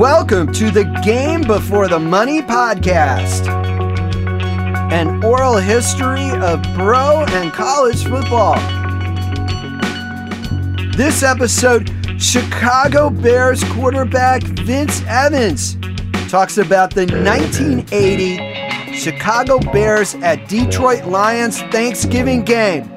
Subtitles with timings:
[0.00, 3.46] Welcome to the Game Before the Money podcast,
[4.90, 8.54] an oral history of pro and college football.
[10.96, 15.76] This episode, Chicago Bears quarterback Vince Evans
[16.30, 22.89] talks about the 1980 Chicago Bears at Detroit Lions Thanksgiving game.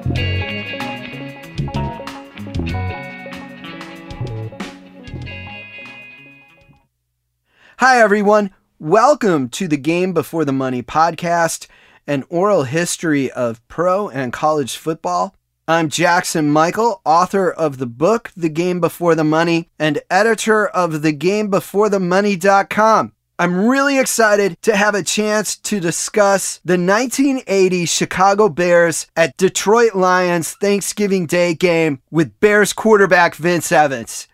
[7.86, 8.50] Hi, everyone.
[8.78, 11.66] Welcome to the Game Before the Money podcast,
[12.06, 15.36] an oral history of pro and college football.
[15.68, 20.92] I'm Jackson Michael, author of the book The Game Before the Money and editor of
[20.92, 23.12] thegamebeforethemoney.com.
[23.38, 29.94] I'm really excited to have a chance to discuss the 1980 Chicago Bears at Detroit
[29.94, 34.26] Lions Thanksgiving Day game with Bears quarterback Vince Evans.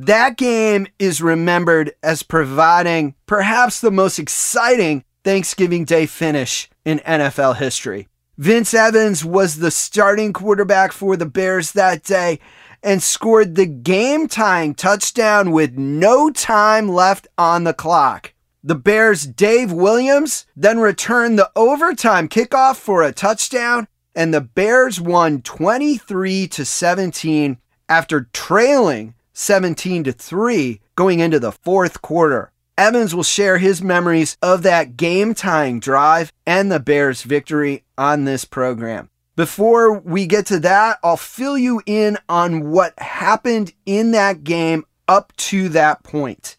[0.00, 7.56] That game is remembered as providing perhaps the most exciting Thanksgiving Day finish in NFL
[7.56, 8.06] history.
[8.36, 12.38] Vince Evans was the starting quarterback for the Bears that day
[12.80, 18.32] and scored the game tying touchdown with no time left on the clock.
[18.62, 25.00] The Bears' Dave Williams then returned the overtime kickoff for a touchdown, and the Bears
[25.00, 27.58] won 23 to 17
[27.88, 32.50] after trailing 17 to 3 going into the fourth quarter.
[32.76, 38.24] Evans will share his memories of that game tying drive and the Bears' victory on
[38.24, 39.10] this program.
[39.36, 44.84] Before we get to that, I'll fill you in on what happened in that game
[45.06, 46.56] up to that point.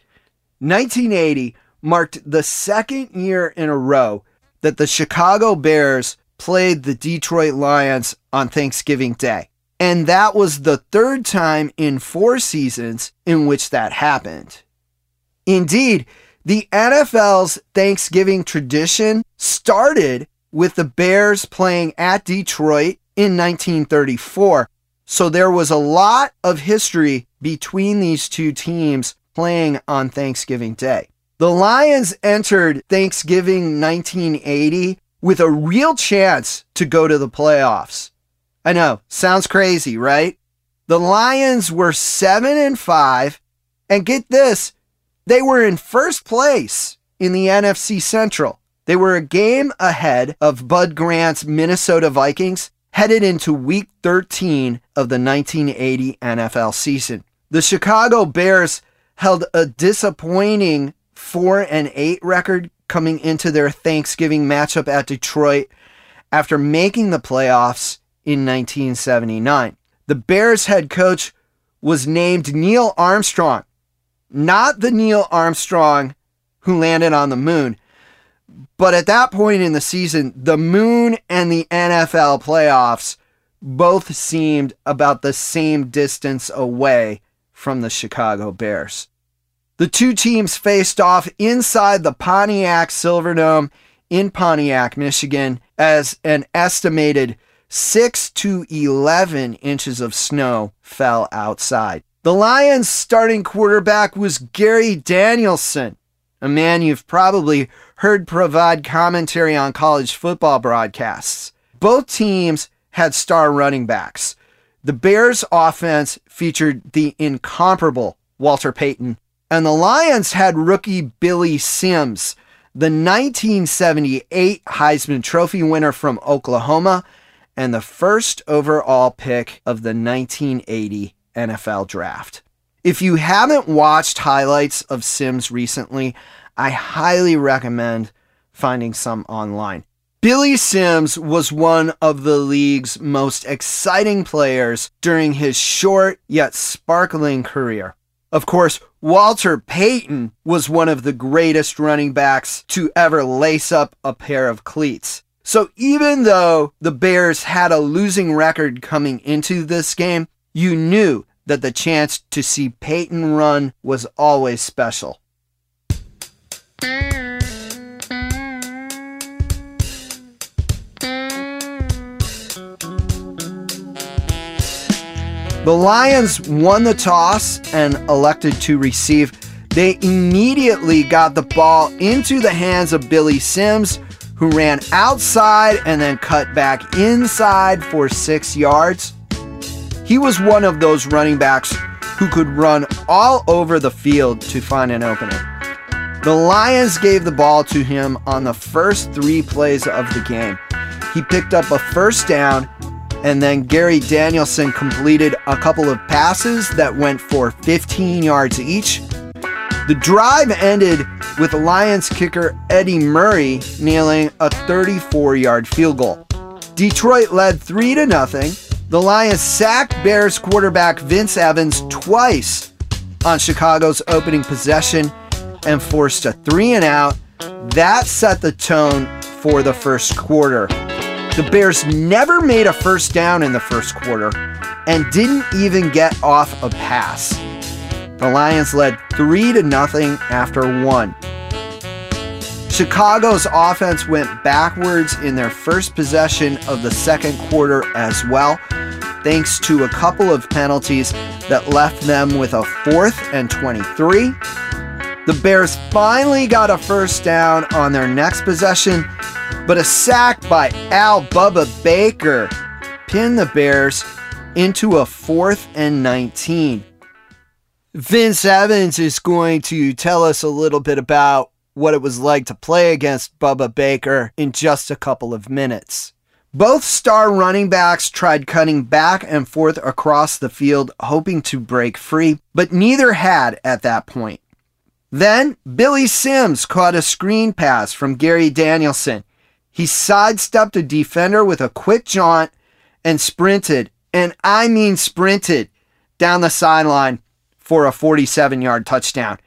[0.60, 4.24] 1980 marked the second year in a row
[4.62, 9.50] that the Chicago Bears played the Detroit Lions on Thanksgiving Day.
[9.80, 14.64] And that was the third time in four seasons in which that happened.
[15.46, 16.06] Indeed,
[16.44, 24.70] the NFL's Thanksgiving tradition started with the Bears playing at Detroit in 1934.
[25.06, 31.10] So there was a lot of history between these two teams playing on Thanksgiving Day.
[31.38, 38.12] The Lions entered Thanksgiving 1980 with a real chance to go to the playoffs.
[38.66, 40.38] I know, sounds crazy, right?
[40.88, 43.42] The Lions were 7 and 5
[43.90, 44.74] and get this,
[45.26, 48.60] they were in first place in the NFC Central.
[48.86, 55.10] They were a game ahead of Bud Grant's Minnesota Vikings headed into week 13 of
[55.10, 57.24] the 1980 NFL season.
[57.52, 58.82] The Chicago Bears
[59.16, 65.68] held a disappointing 4 and 8 record coming into their Thanksgiving matchup at Detroit
[66.32, 69.78] after making the playoffs in 1979.
[70.08, 71.34] The Bears head coach
[71.82, 73.64] was named Neil Armstrong,
[74.30, 76.16] not the Neil Armstrong
[76.62, 77.78] who landed on the moon.
[78.78, 83.18] But at that point in the season, the moon and the NFL playoffs
[83.62, 89.08] both seemed about the same distance away from the Chicago Bears.
[89.78, 93.70] The two teams faced off inside the Pontiac Silverdome
[94.10, 97.38] in Pontiac, Michigan, as an estimated
[97.70, 102.04] 6 to 11 inches of snow fell outside.
[102.24, 105.96] The Lions' starting quarterback was Gary Danielson,
[106.42, 111.54] a man you've probably heard provide commentary on college football broadcasts.
[111.80, 114.36] Both teams had star running backs.
[114.84, 119.18] The Bears' offense featured the incomparable Walter Payton,
[119.52, 122.36] and the Lions had rookie Billy Sims,
[122.74, 127.04] the 1978 Heisman Trophy winner from Oklahoma
[127.60, 132.42] and the first overall pick of the 1980 NFL Draft.
[132.86, 136.16] If you haven't watched highlights of Sims recently,
[136.56, 138.14] I highly recommend
[138.54, 139.84] finding some online.
[140.22, 147.44] Billy Sims was one of the league's most exciting players during his short yet sparkling
[147.44, 147.94] career.
[148.32, 153.98] Of course, Walter Payton was one of the greatest running backs to ever lace up
[154.02, 155.24] a pair of cleats.
[155.44, 161.26] So even though the Bears had a losing record coming into this game, you knew
[161.46, 165.20] that the chance to see Payton run was always special.
[175.66, 179.32] The Lions won the toss and elected to receive.
[179.70, 184.00] They immediately got the ball into the hands of Billy Sims,
[184.40, 189.14] who ran outside and then cut back inside for six yards.
[190.06, 191.76] He was one of those running backs
[192.18, 195.38] who could run all over the field to find an opening.
[196.24, 200.58] The Lions gave the ball to him on the first three plays of the game.
[201.14, 202.70] He picked up a first down,
[203.24, 209.02] and then Gary Danielson completed a couple of passes that went for 15 yards each.
[209.90, 211.00] The drive ended
[211.40, 216.28] with Lions kicker Eddie Murray nailing a 34 yard field goal.
[216.76, 218.52] Detroit led 3 to nothing.
[218.90, 222.72] The Lions sacked Bears quarterback Vince Evans twice
[223.26, 225.12] on Chicago's opening possession
[225.66, 227.18] and forced a three and out.
[227.72, 229.08] That set the tone
[229.42, 230.68] for the first quarter.
[231.36, 234.30] The Bears never made a first down in the first quarter
[234.86, 237.49] and didn't even get off a pass.
[238.20, 241.16] The Lions led 3 to nothing after 1.
[242.70, 248.60] Chicago's offense went backwards in their first possession of the second quarter as well,
[249.24, 251.14] thanks to a couple of penalties
[251.48, 254.32] that left them with a fourth and 23.
[255.26, 259.06] The Bears finally got a first down on their next possession,
[259.66, 262.50] but a sack by Al Bubba Baker
[263.08, 264.04] pinned the Bears
[264.56, 266.84] into a fourth and 19.
[267.96, 272.46] Vince Evans is going to tell us a little bit about what it was like
[272.46, 276.14] to play against Bubba Baker in just a couple of minutes.
[276.54, 281.98] Both star running backs tried cutting back and forth across the field, hoping to break
[281.98, 284.40] free, but neither had at that point.
[285.12, 289.24] Then Billy Sims caught a screen pass from Gary Danielson.
[289.72, 292.52] He sidestepped a defender with a quick jaunt
[293.04, 295.70] and sprinted, and I mean sprinted,
[296.20, 297.24] down the sideline
[297.70, 299.38] for a 47 yard touchdown.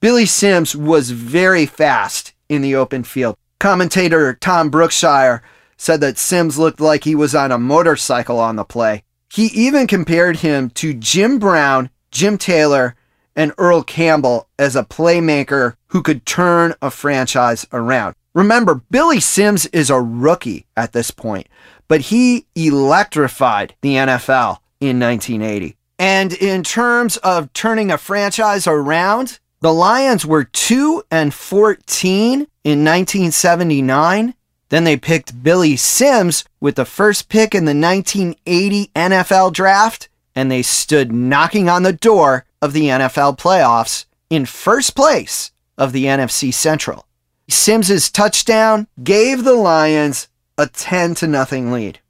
[0.00, 3.36] Billy Sims was very fast in the open field.
[3.60, 5.42] Commentator Tom Brookshier
[5.76, 9.04] said that Sims looked like he was on a motorcycle on the play.
[9.32, 12.96] He even compared him to Jim Brown, Jim Taylor,
[13.36, 18.16] and Earl Campbell as a playmaker who could turn a franchise around.
[18.34, 21.46] Remember, Billy Sims is a rookie at this point,
[21.86, 25.76] but he electrified the NFL in 1980.
[26.02, 32.84] And in terms of turning a franchise around, the Lions were 2 and 14 in
[32.84, 34.34] 1979.
[34.70, 40.50] Then they picked Billy Sims with the first pick in the 1980 NFL draft, and
[40.50, 46.06] they stood knocking on the door of the NFL playoffs in first place of the
[46.06, 47.06] NFC Central.
[47.48, 50.26] Sims's touchdown gave the Lions
[50.58, 52.00] a 10 to nothing lead.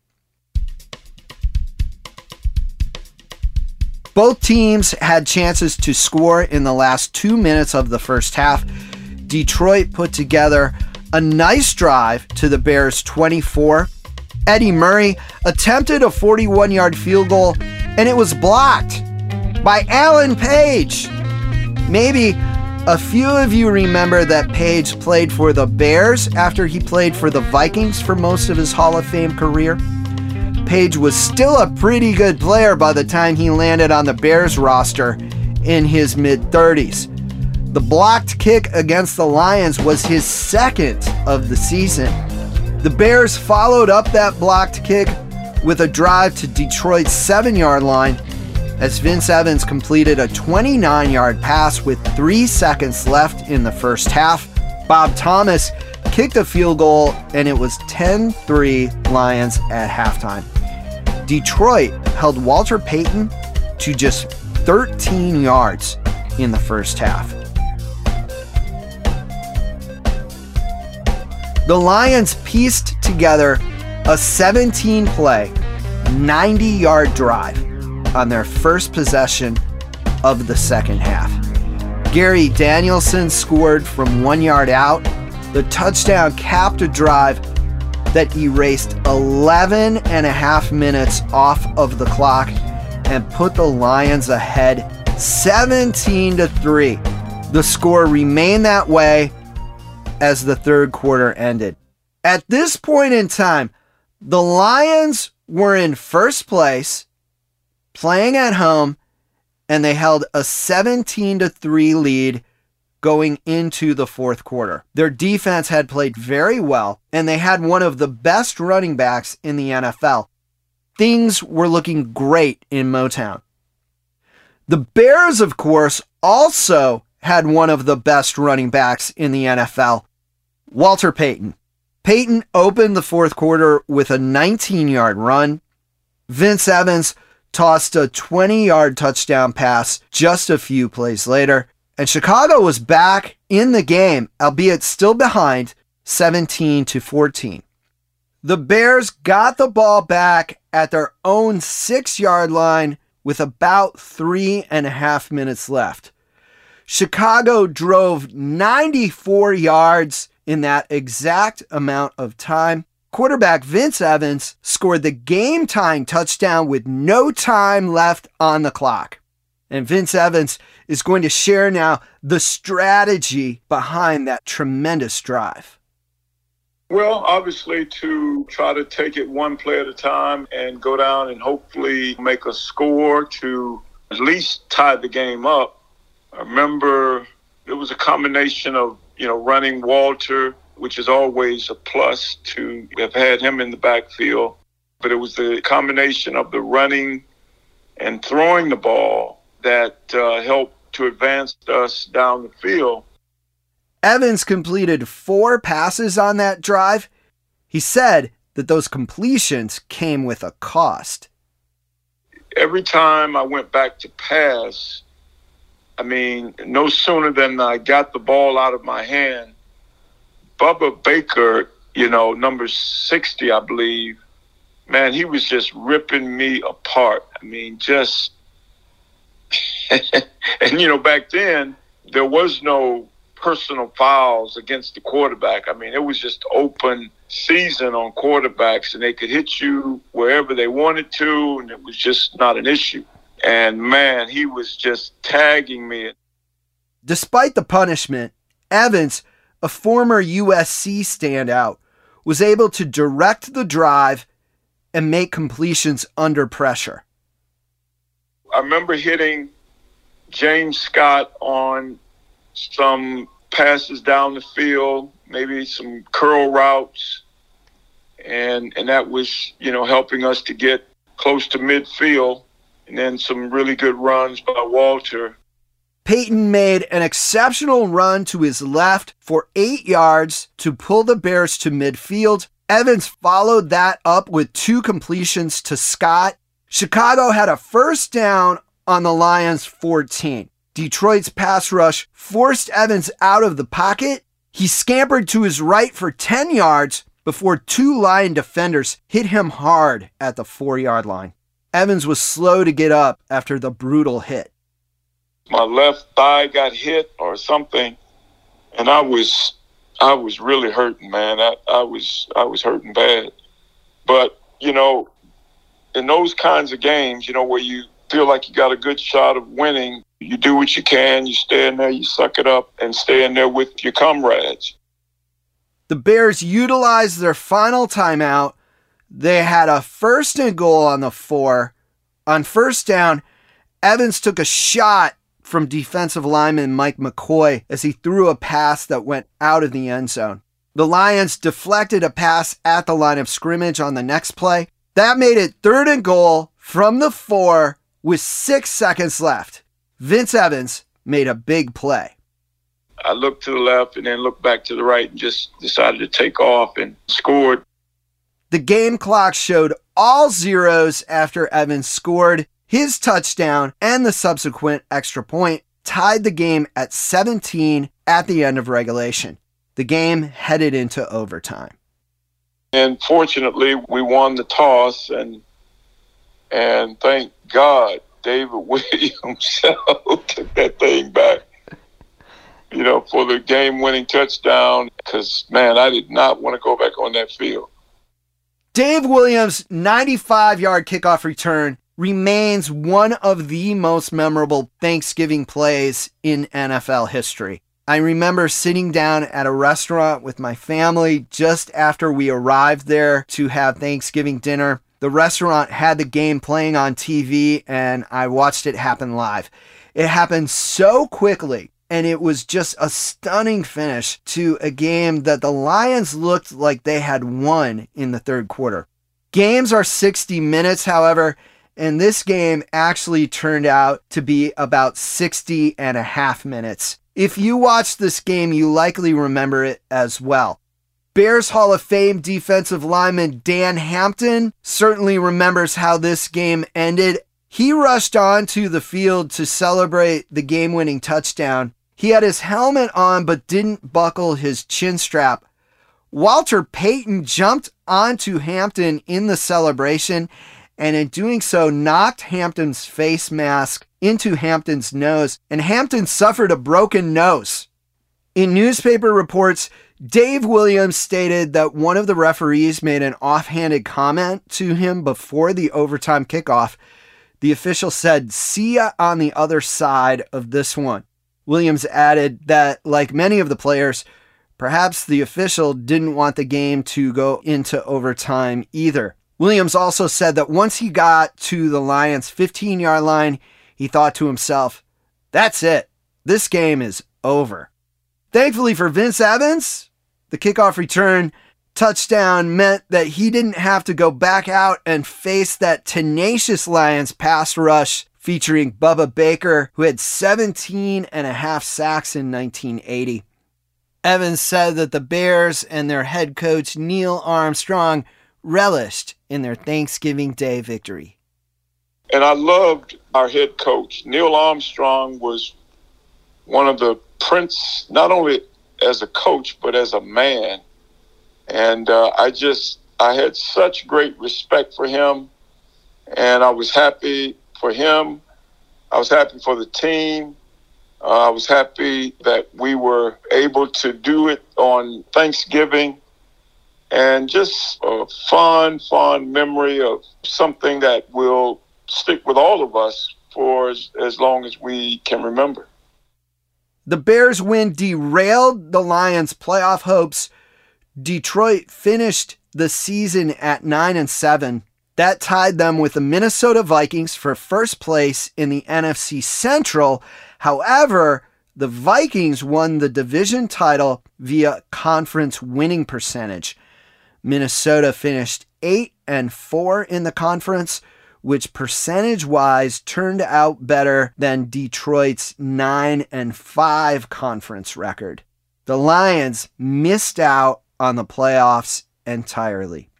[4.14, 8.64] Both teams had chances to score in the last 2 minutes of the first half.
[9.26, 10.75] Detroit put together
[11.14, 13.88] a nice drive to the Bears 24.
[14.47, 15.17] Eddie Murray
[15.47, 19.03] attempted a 41 yard field goal and it was blocked
[19.64, 21.08] by Alan Page.
[21.88, 22.35] Maybe
[22.87, 27.31] a few of you remember that Page played for the Bears after he played for
[27.31, 29.79] the Vikings for most of his Hall of Fame career.
[30.67, 34.59] Page was still a pretty good player by the time he landed on the Bears
[34.59, 35.19] roster
[35.64, 37.09] in his mid 30s.
[37.73, 42.12] The blocked kick against the Lions was his second of the season.
[42.79, 45.09] The Bears followed up that blocked kick
[45.64, 48.17] with a drive to Detroit's seven yard line
[48.79, 54.08] as Vince Evans completed a 29 yard pass with three seconds left in the first
[54.08, 54.48] half.
[54.89, 55.70] Bob Thomas
[56.13, 60.44] kicked a field goal, and it was 10 3 Lions at halftime.
[61.32, 63.31] Detroit held Walter Payton
[63.79, 64.31] to just
[64.67, 65.96] 13 yards
[66.39, 67.31] in the first half.
[71.67, 73.58] The Lions pieced together
[74.05, 75.51] a 17 play,
[76.10, 77.56] 90 yard drive
[78.15, 79.56] on their first possession
[80.22, 81.32] of the second half.
[82.12, 85.03] Gary Danielson scored from one yard out.
[85.55, 87.41] The touchdown capped a drive
[88.12, 92.48] that erased 11 and a half minutes off of the clock
[93.06, 94.88] and put the Lions ahead
[95.20, 96.96] 17 to 3.
[97.52, 99.31] The score remained that way
[100.20, 101.76] as the third quarter ended.
[102.24, 103.70] At this point in time,
[104.20, 107.06] the Lions were in first place
[107.92, 108.96] playing at home,
[109.69, 112.44] and they held a 17 to 3 lead
[113.03, 114.85] going into the fourth quarter.
[114.94, 119.37] Their defense had played very well, and they had one of the best running backs
[119.43, 120.29] in the NFL.
[120.97, 123.43] Things were looking great in Motown.
[124.67, 130.05] The Bears, of course, also had one of the best running backs in the NFL,
[130.71, 131.55] Walter Payton.
[132.03, 135.61] Payton opened the fourth quarter with a 19 yard run.
[136.29, 137.15] Vince Evans
[137.53, 141.69] tossed a 20 yard touchdown pass just a few plays later,
[141.99, 147.63] and Chicago was back in the game, albeit still behind 17 to 14.
[148.43, 154.65] The Bears got the ball back at their own six yard line with about three
[154.70, 156.13] and a half minutes left.
[156.84, 162.84] Chicago drove 94 yards in that exact amount of time.
[163.13, 169.21] Quarterback Vince Evans scored the game tying touchdown with no time left on the clock.
[169.72, 175.79] And Vince Evans is going to share now the strategy behind that tremendous drive.
[176.91, 181.31] Well, obviously, to try to take it one play at a time and go down
[181.31, 185.81] and hopefully make a score to at least tie the game up.
[186.34, 187.26] I remember
[187.64, 192.86] it was a combination of, you know, running Walter, which is always a plus to
[192.98, 194.55] have had him in the backfield.
[195.00, 197.24] But it was the combination of the running
[197.96, 203.04] and throwing the ball that uh, helped to advance us down the field.
[204.02, 207.08] Evans completed four passes on that drive.
[207.69, 211.28] He said that those completions came with a cost.
[212.56, 215.02] Every time I went back to pass,
[215.98, 219.54] I mean, no sooner than I got the ball out of my hand,
[220.58, 224.19] Bubba Baker, you know, number 60, I believe,
[224.88, 227.26] man, he was just ripping me apart.
[227.40, 228.32] I mean, just,
[230.61, 231.77] and, you know, back then,
[232.13, 235.69] there was no personal fouls against the quarterback.
[235.69, 240.55] I mean, it was just open season on quarterbacks, and they could hit you wherever
[240.55, 243.05] they wanted to, and it was just not an issue.
[243.44, 246.13] And man, he was just tagging me.
[247.05, 248.32] Despite the punishment,
[248.70, 249.25] Evans,
[249.63, 251.79] a former USC standout,
[252.25, 254.27] was able to direct the drive
[254.94, 257.05] and make completions under pressure.
[258.55, 259.49] I remember hitting
[260.32, 261.98] James Scott on
[262.55, 267.22] some passes down the field, maybe some curl routes,
[268.24, 272.43] and and that was you know helping us to get close to midfield,
[272.89, 275.36] and then some really good runs by Walter.
[276.05, 281.56] Payton made an exceptional run to his left for eight yards to pull the Bears
[281.58, 282.48] to midfield.
[282.69, 286.36] Evans followed that up with two completions to Scott.
[286.67, 290.48] Chicago had a first down on the Lions 14.
[290.74, 294.24] Detroit's pass rush forced Evans out of the pocket.
[294.53, 300.10] He scampered to his right for 10 yards before two Lion defenders hit him hard
[300.20, 301.32] at the four yard line.
[301.72, 304.53] Evans was slow to get up after the brutal hit.
[305.51, 307.96] My left thigh got hit or something,
[308.79, 309.55] and I was
[310.01, 311.41] I was really hurting, man.
[311.41, 313.32] I, I was I was hurting bad.
[314.06, 315.08] But, you know,
[315.94, 319.00] in those kinds of games, you know, where you feel like you got a good
[319.00, 322.46] shot of winning, you do what you can, you stay in there, you suck it
[322.46, 324.76] up, and stay in there with your comrades.
[325.88, 328.52] The Bears utilized their final timeout.
[329.10, 331.74] They had a first and goal on the four.
[332.26, 333.22] On first down,
[333.82, 339.06] Evans took a shot from defensive lineman Mike McCoy as he threw a pass that
[339.06, 340.42] went out of the end zone.
[340.74, 344.69] The Lions deflected a pass at the line of scrimmage on the next play.
[344.96, 349.63] That made it third and goal from the four with six seconds left.
[349.99, 352.17] Vince Evans made a big play.
[353.05, 355.99] I looked to the left and then looked back to the right and just decided
[355.99, 357.65] to take off and scored.
[358.51, 362.47] The game clock showed all zeros after Evans scored.
[362.67, 368.59] His touchdown and the subsequent extra point tied the game at 17 at the end
[368.59, 369.39] of regulation.
[369.75, 371.77] The game headed into overtime.
[372.73, 375.43] And fortunately, we won the toss, and
[376.53, 381.41] and thank God David Williams took that thing back,
[382.71, 384.91] you know, for the game winning touchdown.
[384.99, 387.69] Because, man, I did not want to go back on that field.
[388.75, 396.47] Dave Williams' 95 yard kickoff return remains one of the most memorable Thanksgiving plays in
[396.47, 397.61] NFL history.
[397.87, 403.27] I remember sitting down at a restaurant with my family just after we arrived there
[403.29, 408.67] to have Thanksgiving dinner the restaurant had the game playing on TV and I watched
[408.67, 409.51] it happen live.
[409.94, 415.41] It happened so quickly and it was just a stunning finish to a game that
[415.41, 418.87] the Lions looked like they had won in the third quarter.
[419.32, 421.37] Games are 60 minutes, however,
[421.77, 427.01] and this game actually turned out to be about 60 and a half minutes.
[427.17, 430.61] If you watched this game, you likely remember it as well.
[431.14, 437.19] Bears Hall of Fame defensive lineman Dan Hampton certainly remembers how this game ended.
[437.50, 441.74] He rushed onto the field to celebrate the game winning touchdown.
[441.94, 445.44] He had his helmet on but didn't buckle his chin strap.
[446.10, 450.31] Walter Payton jumped onto Hampton in the celebration
[450.78, 456.56] and in doing so knocked Hampton's face mask into Hampton's nose, and Hampton suffered a
[456.56, 457.69] broken nose.
[458.34, 459.69] In newspaper reports,
[460.03, 465.53] Dave Williams stated that one of the referees made an offhanded comment to him before
[465.53, 466.77] the overtime kickoff.
[467.41, 471.05] The official said, See ya on the other side of this one.
[471.44, 474.03] Williams added that, like many of the players,
[474.56, 479.15] perhaps the official didn't want the game to go into overtime either.
[479.36, 483.39] Williams also said that once he got to the Lions' 15 yard line,
[483.77, 484.82] he thought to himself,
[485.32, 485.91] That's it.
[486.24, 487.71] This game is over.
[488.32, 489.91] Thankfully for Vince Evans,
[490.31, 491.32] the kickoff return
[491.74, 497.12] touchdown meant that he didn't have to go back out and face that tenacious Lions
[497.12, 503.22] pass rush featuring Bubba Baker, who had 17 and a half sacks in 1980.
[504.03, 508.05] Evans said that the Bears and their head coach Neil Armstrong
[508.43, 511.19] relished in their Thanksgiving Day victory.
[512.12, 514.07] And I loved our head coach.
[514.07, 515.53] Neil Armstrong was
[516.46, 516.98] one of the
[517.29, 518.40] prince, not only
[518.87, 520.61] as a coach, but as a man.
[521.48, 525.29] And uh, I just, I had such great respect for him.
[526.16, 528.20] And I was happy for him.
[528.90, 530.37] I was happy for the team.
[531.00, 535.98] Uh, I was happy that we were able to do it on Thanksgiving
[536.92, 543.14] and just a fond, fond memory of something that will stick with all of us
[543.33, 545.66] for as, as long as we can remember.
[546.87, 550.31] The Bears win derailed the Lions' playoff hopes.
[551.01, 554.62] Detroit finished the season at 9 and 7.
[554.96, 560.03] That tied them with the Minnesota Vikings for first place in the NFC Central.
[560.40, 561.24] However,
[561.57, 566.57] the Vikings won the division title via conference winning percentage.
[567.23, 570.83] Minnesota finished 8 and 4 in the conference,
[571.23, 578.23] which percentage wise turned out better than Detroit's 9 and 5 conference record.
[578.67, 582.91] The Lions missed out on the playoffs entirely.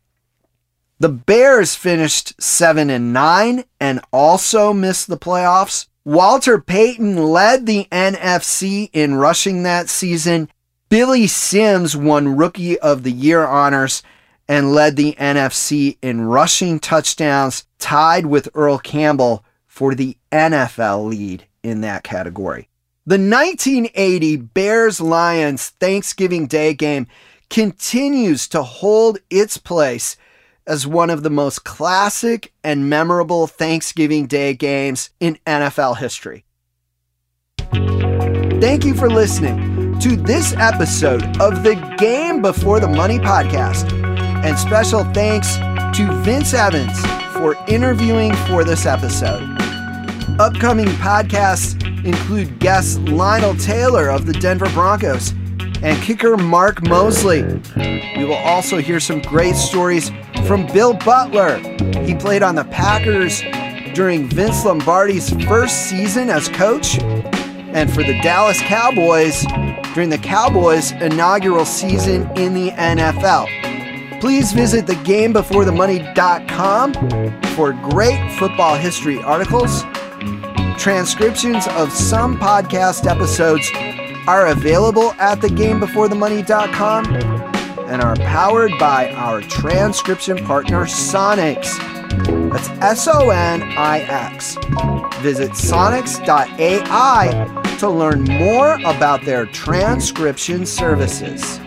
[0.99, 5.89] The Bears finished 7 and 9 and also missed the playoffs.
[6.05, 10.49] Walter Payton led the NFC in rushing that season.
[10.89, 14.03] Billy Sims won Rookie of the Year honors
[14.47, 21.47] and led the NFC in rushing touchdowns, tied with Earl Campbell for the NFL lead
[21.62, 22.68] in that category.
[23.05, 27.09] The 1980 Bears Lions Thanksgiving Day game
[27.51, 30.16] continues to hold its place
[30.66, 36.45] as one of the most classic and memorable Thanksgiving Day games in NFL history.
[38.61, 43.92] Thank you for listening to this episode of the Game Before the Money podcast.
[44.45, 45.57] And special thanks
[45.97, 49.42] to Vince Evans for interviewing for this episode.
[50.38, 51.74] Upcoming podcasts
[52.05, 55.33] include guests Lionel Taylor of the Denver Broncos
[55.83, 57.42] and kicker Mark Moseley.
[58.16, 60.12] We will also hear some great stories
[60.46, 61.59] from Bill Butler.
[62.05, 63.40] He played on the Packers
[63.92, 69.44] during Vince Lombardi's first season as coach and for the Dallas Cowboys
[69.94, 73.62] during the Cowboys' inaugural season in the NFL.
[74.23, 76.95] Please visit thegamebeforethemoney.com
[77.57, 79.83] for great football history articles.
[80.79, 83.69] Transcriptions of some podcast episodes
[84.29, 87.05] are available at thegamebeforethemoney.com
[87.89, 91.77] and are powered by our transcription partner Sonix.
[92.53, 94.55] That's S O N I X.
[95.21, 96.87] Visit sonix.ai
[97.81, 101.59] to learn more about their transcription services.